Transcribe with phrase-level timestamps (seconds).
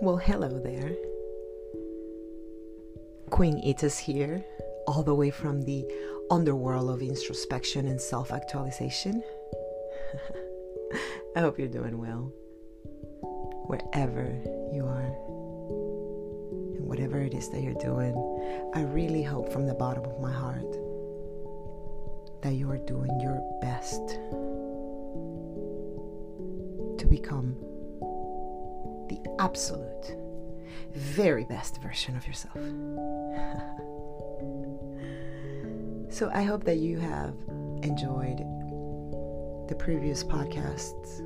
[0.00, 0.92] Well, hello there.
[3.30, 4.44] Queen Itas here,
[4.86, 5.84] all the way from the
[6.30, 9.24] underworld of introspection and self actualization.
[11.36, 12.32] I hope you're doing well,
[13.66, 14.40] wherever
[14.72, 15.10] you are,
[16.76, 18.14] and whatever it is that you're doing.
[18.74, 20.76] I really hope from the bottom of my heart
[22.42, 24.10] that you are doing your best
[26.98, 27.56] to become
[29.08, 30.16] the absolute,
[30.92, 32.54] very best version of yourself.
[36.10, 37.34] so I hope that you have
[37.82, 38.38] enjoyed
[39.68, 41.20] the previous podcasts.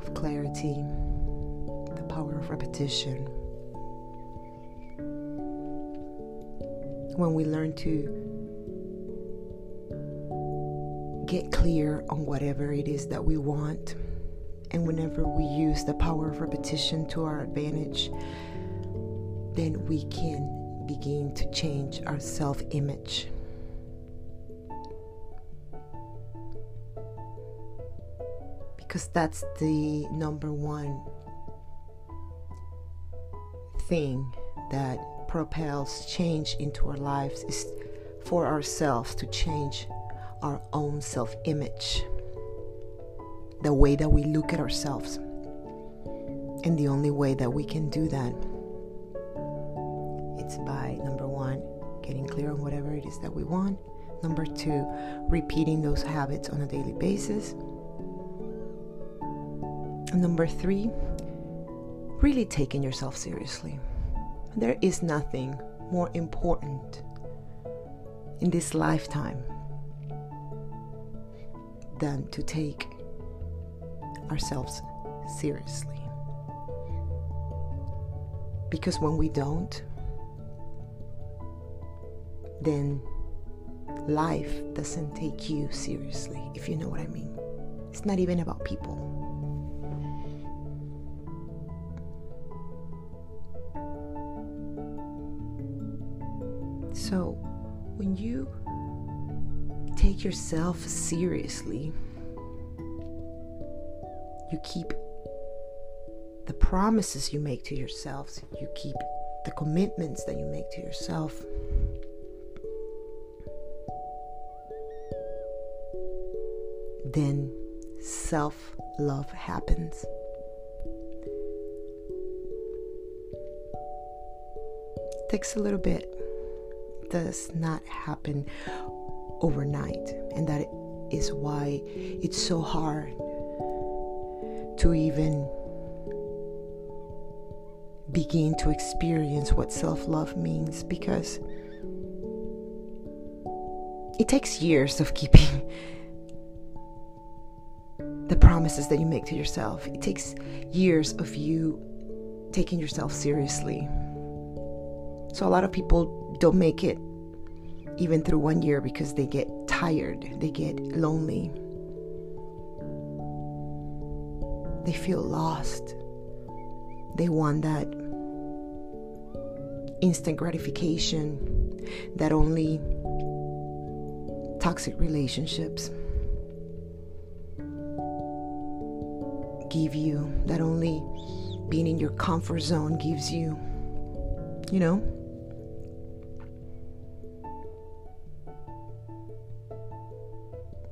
[0.00, 0.84] Of clarity,
[1.96, 3.26] the power of repetition.
[7.16, 8.27] When we learn to
[11.28, 13.94] get clear on whatever it is that we want.
[14.70, 18.10] And whenever we use the power of repetition to our advantage,
[19.54, 23.28] then we can begin to change our self image.
[28.78, 31.04] Because that's the number one
[33.82, 34.32] thing
[34.70, 37.66] that propels change into our lives is
[38.24, 39.86] for ourselves to change
[40.42, 42.04] our own self image,
[43.62, 45.16] the way that we look at ourselves.
[46.64, 48.34] And the only way that we can do that
[50.48, 51.62] it's by number one,
[52.02, 53.78] getting clear on whatever it is that we want.
[54.22, 54.86] Number two,
[55.28, 57.52] repeating those habits on a daily basis.
[60.10, 60.88] And number three,
[62.22, 63.78] really taking yourself seriously.
[64.56, 65.60] There is nothing
[65.92, 67.02] more important
[68.40, 69.44] in this lifetime
[71.98, 72.86] than to take
[74.30, 74.82] ourselves
[75.38, 76.00] seriously.
[78.70, 79.82] Because when we don't,
[82.60, 83.00] then
[84.06, 87.38] life doesn't take you seriously, if you know what I mean.
[87.90, 89.04] It's not even about people.
[96.92, 97.38] So,
[97.96, 98.48] when you
[99.98, 101.92] take yourself seriously,
[104.52, 104.92] you keep
[106.46, 108.94] the promises you make to yourselves, you keep
[109.44, 111.34] the commitments that you make to yourself.
[117.12, 117.52] Then
[118.00, 120.04] self love happens.
[125.28, 126.10] takes a little bit
[127.10, 128.46] does not happen
[129.40, 130.10] overnight.
[130.34, 130.66] And that
[131.10, 133.12] is why it's so hard
[134.78, 135.48] to even
[138.12, 141.40] begin to experience what self love means because
[144.18, 145.70] it takes years of keeping
[148.28, 149.86] the promises that you make to yourself.
[149.86, 150.34] It takes
[150.72, 151.80] years of you
[152.52, 153.88] taking yourself seriously.
[155.32, 156.98] So, a lot of people don't make it
[157.98, 161.50] even through one year because they get tired, they get lonely,
[164.84, 165.94] they feel lost.
[167.16, 167.86] They want that
[170.00, 172.80] instant gratification that only
[174.60, 175.90] toxic relationships
[179.68, 181.02] give you, that only
[181.68, 183.58] being in your comfort zone gives you.
[184.70, 185.17] You know?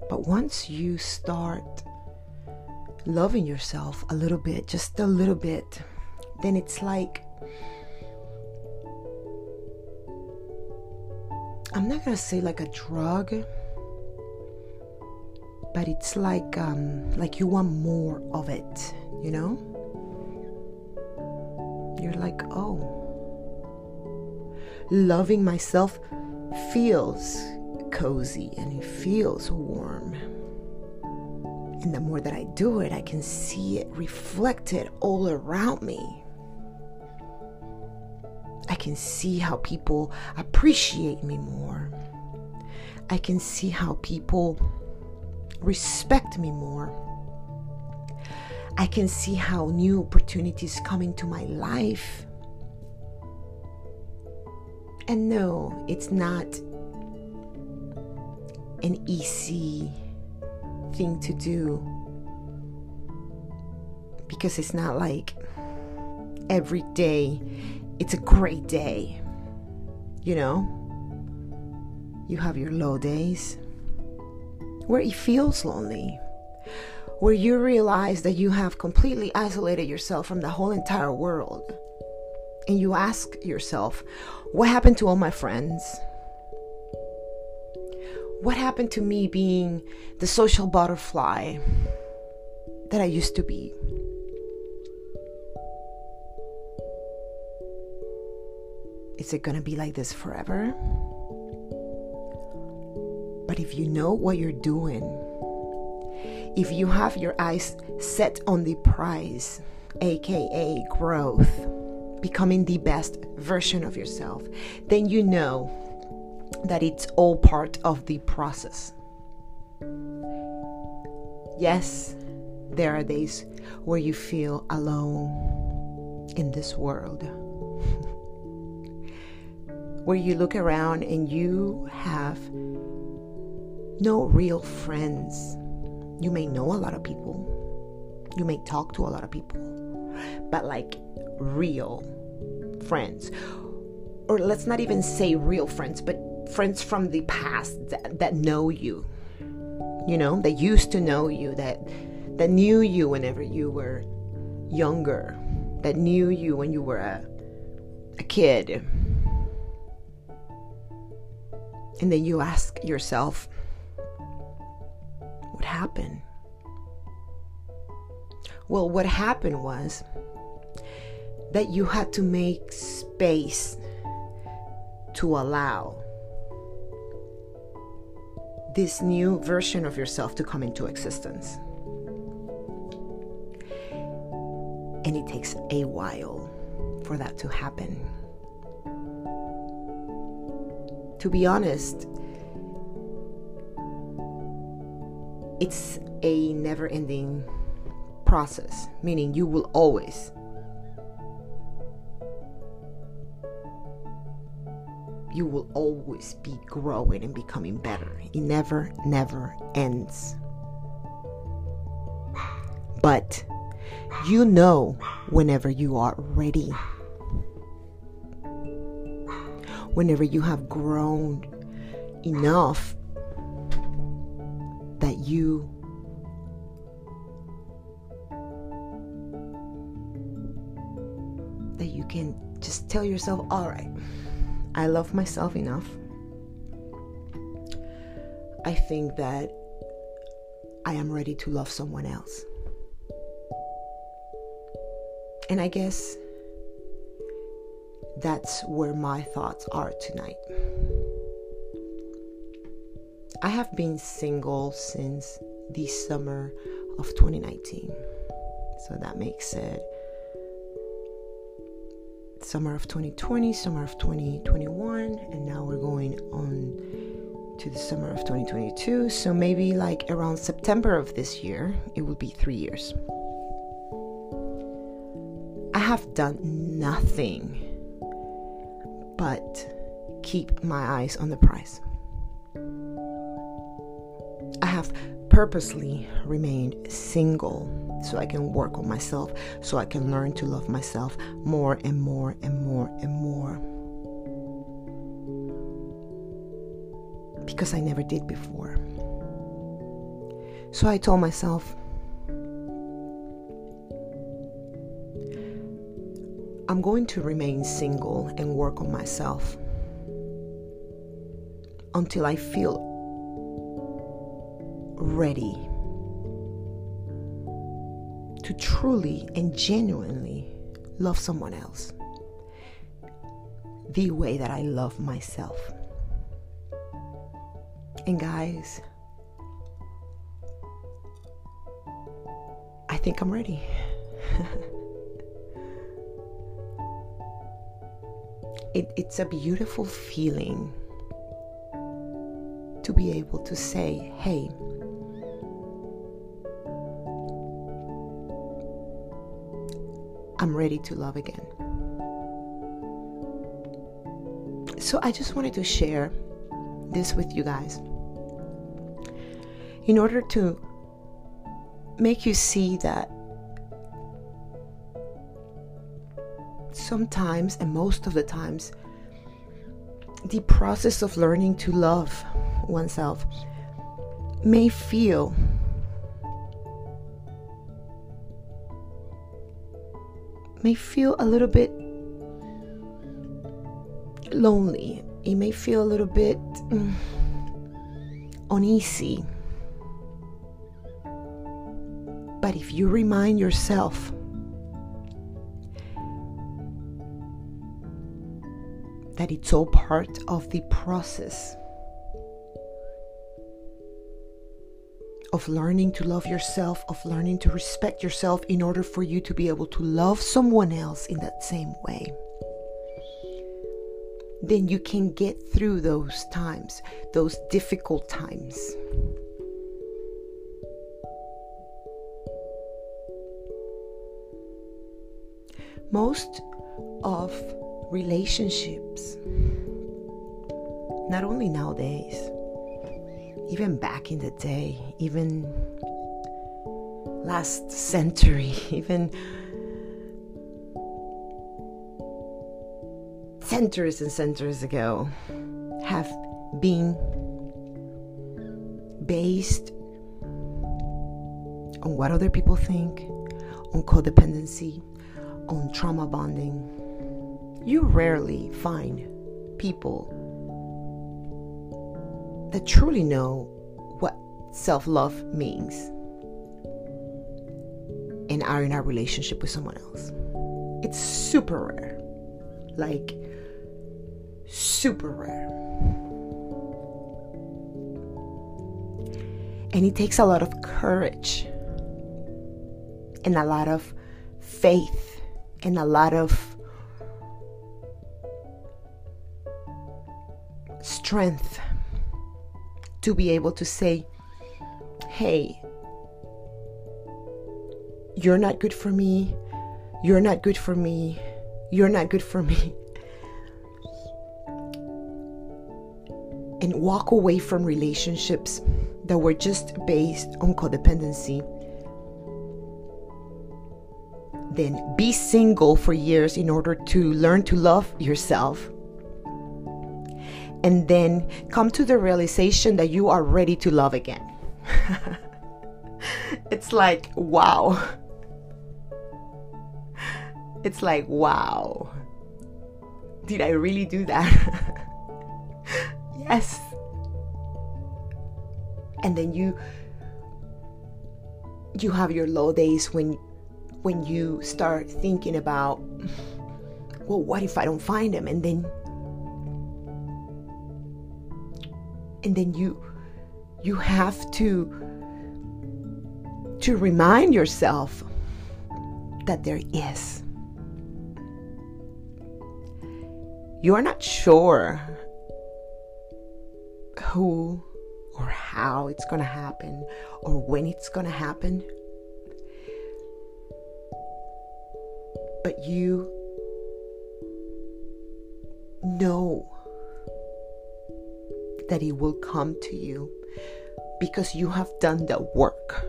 [0.09, 1.83] But once you start
[3.07, 5.81] loving yourself a little bit, just a little bit,
[6.43, 7.23] then it's like
[11.73, 13.35] I'm not gonna say like a drug,
[15.75, 19.59] but it's like um, like you want more of it, you know?
[22.01, 22.97] You're like, oh,
[24.91, 25.99] loving myself
[26.73, 27.37] feels
[27.97, 30.13] cozy and it feels warm.
[31.83, 35.99] And the more that I do it, I can see it reflected all around me.
[38.69, 41.91] I can see how people appreciate me more.
[43.09, 44.61] I can see how people
[45.61, 46.93] respect me more.
[48.77, 52.27] I can see how new opportunities come into my life.
[55.09, 56.61] And no, it's not
[58.83, 59.91] an easy
[60.95, 61.85] thing to do
[64.29, 65.35] because it's not like
[66.51, 67.41] every day
[67.99, 69.21] it's a great day.
[70.23, 70.73] You know?
[72.29, 73.59] You have your low days
[74.87, 76.19] where it feels lonely,
[77.21, 81.73] where you realize that you have completely isolated yourself from the whole entire world.
[82.69, 84.03] And you ask yourself,
[84.53, 85.83] what happened to all my friends?
[88.41, 89.83] What happened to me being
[90.19, 91.59] the social butterfly
[92.91, 93.73] that I used to be?
[99.19, 100.75] Is it going to be like this forever?
[103.47, 105.03] But if you know what you're doing,
[106.57, 109.63] if you have your eyes set on the prize,
[110.03, 111.51] aka growth,
[112.21, 114.43] becoming the best version of yourself,
[114.89, 115.71] then you know
[116.69, 118.93] that it's all part of the process.
[121.59, 122.15] Yes,
[122.71, 123.47] there are days
[123.85, 127.23] where you feel alone in this world
[130.05, 132.39] where you look around and you have
[134.01, 135.57] no real friends.
[136.21, 137.57] You may know a lot of people,
[138.37, 139.61] you may talk to a lot of people,
[140.51, 140.97] but like
[141.41, 142.05] real
[142.87, 143.31] friends.
[144.29, 146.17] Or let's not even say real friends, but
[146.51, 149.05] friends from the past that, that know you.
[150.09, 151.81] You know, that used to know you, that
[152.39, 154.05] that knew you whenever you were
[154.71, 155.37] younger,
[155.83, 157.25] that knew you when you were a,
[158.19, 158.85] a kid,
[162.01, 163.49] and then you ask yourself,
[165.53, 166.21] what happened?
[168.69, 170.05] Well, what happened was
[171.53, 173.77] that you had to make space
[175.15, 176.03] to allow
[178.77, 181.57] this new version of yourself to come into existence.
[185.05, 186.49] And it takes a while
[187.05, 187.99] for that to happen
[191.27, 192.07] to be honest,
[195.61, 197.43] it's a never ending
[198.25, 200.31] process, meaning you will always
[205.37, 208.21] you will always be growing and becoming better.
[208.33, 210.35] It never, never ends.
[213.03, 213.45] But
[214.27, 214.97] you know
[215.29, 216.73] whenever you are ready
[219.93, 221.43] whenever you have grown
[222.25, 222.95] enough
[224.99, 225.69] that you
[231.77, 233.91] that you can just tell yourself all right
[234.77, 235.89] i love myself enough
[238.65, 239.51] i think that
[240.85, 242.45] i am ready to love someone else
[245.51, 246.17] and i guess
[248.19, 250.37] that's where my thoughts are tonight.
[253.43, 255.39] I have been single since
[255.71, 256.53] the summer
[256.99, 257.91] of 2019.
[258.89, 259.83] So that makes it
[262.47, 268.19] summer of 2020, summer of 2021, and now we're going on to the summer of
[268.19, 269.11] 2022.
[269.11, 272.95] So maybe like around September of this year, it will be three years.
[275.75, 277.63] I have done nothing
[279.19, 279.67] but
[280.23, 281.81] keep my eyes on the prize.
[285.37, 287.69] Purposely remained single
[288.03, 291.15] so I can work on myself, so I can learn to love myself
[291.45, 293.57] more and more and more and more.
[297.45, 298.79] Because I never did before.
[300.73, 301.77] So I told myself,
[306.71, 309.59] I'm going to remain single and work on myself
[311.95, 312.86] until I feel
[315.17, 315.55] ready
[318.43, 320.55] to truly and genuinely
[320.99, 321.93] love someone else
[323.91, 325.59] the way that I love myself.
[328.07, 328.83] And guys,
[332.91, 333.63] I think I'm ready.
[338.75, 340.73] it, it's a beautiful feeling
[342.83, 344.51] to be able to say, hey,
[350.39, 351.47] I'm ready to love again.
[354.79, 356.13] So I just wanted to share
[356.91, 357.79] this with you guys.
[359.87, 360.61] In order to
[361.99, 363.11] make you see that
[366.73, 368.73] sometimes, and most of the times,
[370.27, 372.25] the process of learning to love
[372.69, 373.25] oneself
[374.45, 375.35] may feel
[380.67, 381.71] may feel a little bit
[384.33, 385.01] lonely.
[385.23, 386.39] It may feel a little bit
[386.71, 386.93] mm,
[388.51, 389.25] uneasy.
[392.43, 394.11] But if you remind yourself
[399.15, 401.55] that it's all part of the process
[405.37, 409.35] of learning to love yourself, of learning to respect yourself in order for you to
[409.35, 412.11] be able to love someone else in that same way.
[414.43, 416.81] Then you can get through those times,
[417.13, 418.57] those difficult times.
[425.91, 426.41] Most
[427.05, 427.31] of
[427.91, 429.19] relationships,
[431.11, 432.31] not only nowadays,
[433.49, 435.45] even back in the day, even
[437.25, 439.11] last century, even
[443.41, 445.09] centuries and centuries ago,
[445.85, 446.11] have
[446.61, 446.95] been
[449.07, 449.71] based
[451.83, 453.03] on what other people think,
[453.73, 454.83] on codependency,
[455.49, 456.73] on trauma bonding.
[457.65, 459.07] You rarely find
[459.59, 460.13] people
[462.53, 463.45] that truly know
[464.01, 464.17] what
[464.53, 465.75] self love means
[468.31, 470.13] and are in a relationship with someone else.
[470.83, 472.01] It's super rare.
[472.77, 473.15] Like,
[474.47, 475.47] super rare.
[479.73, 481.47] And it takes a lot of courage
[483.25, 483.93] and a lot of
[484.41, 485.21] faith
[485.63, 486.57] and a lot of
[490.83, 491.59] strength
[493.07, 494.05] to be able to say,
[495.09, 495.63] hey,
[498.17, 499.33] you're not good for me,
[500.03, 501.17] you're not good for me,
[501.71, 502.75] you're not good for me.
[506.63, 508.61] And walk away from relationships
[509.05, 511.45] that were just based on codependency.
[514.57, 518.71] Then be single for years in order to learn to love yourself
[520.67, 524.35] and then come to the realization that you are ready to love again.
[526.51, 527.79] it's like, wow.
[530.65, 531.95] It's like, wow.
[533.27, 534.27] Did I really do that?
[536.19, 536.59] yes.
[539.05, 539.57] And then you
[541.79, 543.13] you have your low days when
[543.83, 545.79] when you start thinking about
[547.07, 548.67] well what if I don't find him and then
[552.27, 552.83] and then you
[553.63, 554.67] you have to
[556.61, 558.03] to remind yourself
[559.27, 560.25] that there is.
[563.63, 564.81] You are not sure
[567.01, 567.63] who
[568.15, 569.87] or how it's going to happen
[570.23, 571.63] or when it's going to happen.
[575.45, 576.11] But you
[578.83, 579.56] know
[581.77, 583.13] that He will come to you
[584.01, 585.85] because you have done the work.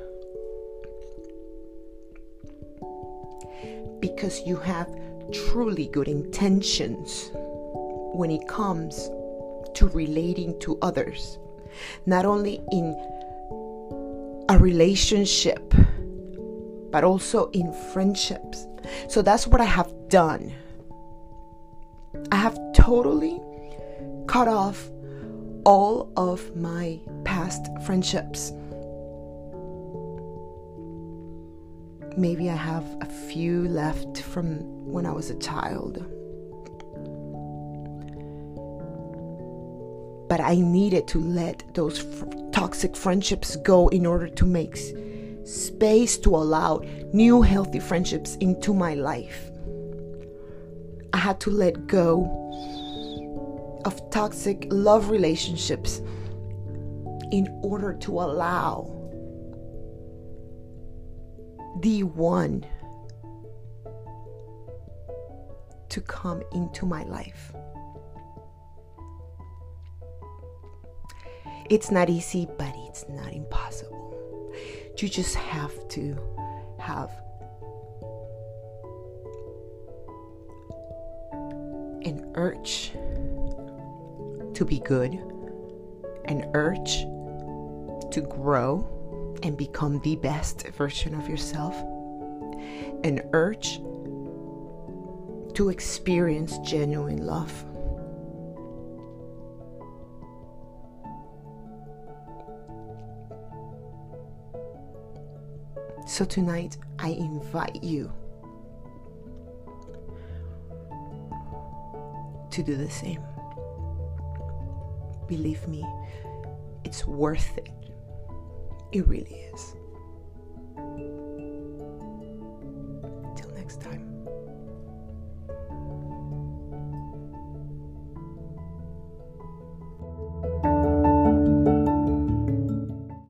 [4.01, 4.93] Because you have
[5.31, 9.09] truly good intentions when it comes
[9.75, 11.37] to relating to others,
[12.05, 12.85] not only in
[14.49, 15.73] a relationship,
[16.91, 18.67] but also in friendships.
[19.07, 20.51] So that's what I have done.
[22.33, 23.39] I have totally
[24.27, 24.89] cut off
[25.67, 28.53] all of my past friendships.
[32.15, 34.59] Maybe I have a few left from
[34.89, 35.97] when I was a child.
[40.29, 44.77] But I needed to let those f- toxic friendships go in order to make
[45.43, 46.81] space to allow
[47.11, 49.51] new healthy friendships into my life.
[51.11, 52.46] I had to let go
[53.87, 56.01] of toxic love relationships
[57.31, 58.93] in order to allow
[61.79, 62.65] the one
[65.87, 67.53] to come into my life.
[71.69, 74.53] It's not easy, but it's not impossible.
[74.97, 76.17] You just have to
[76.79, 77.11] have
[82.03, 82.91] an urge
[84.57, 85.13] to be good,
[86.25, 87.01] an urge
[88.09, 88.83] to grow
[89.43, 91.75] and become the best version of yourself,
[93.03, 93.77] an urge
[95.53, 97.51] to experience genuine love.
[106.07, 108.11] So tonight, I invite you
[112.49, 113.21] to do the same.
[115.27, 115.85] Believe me,
[116.83, 117.69] it's worth it.
[118.91, 119.75] It really is.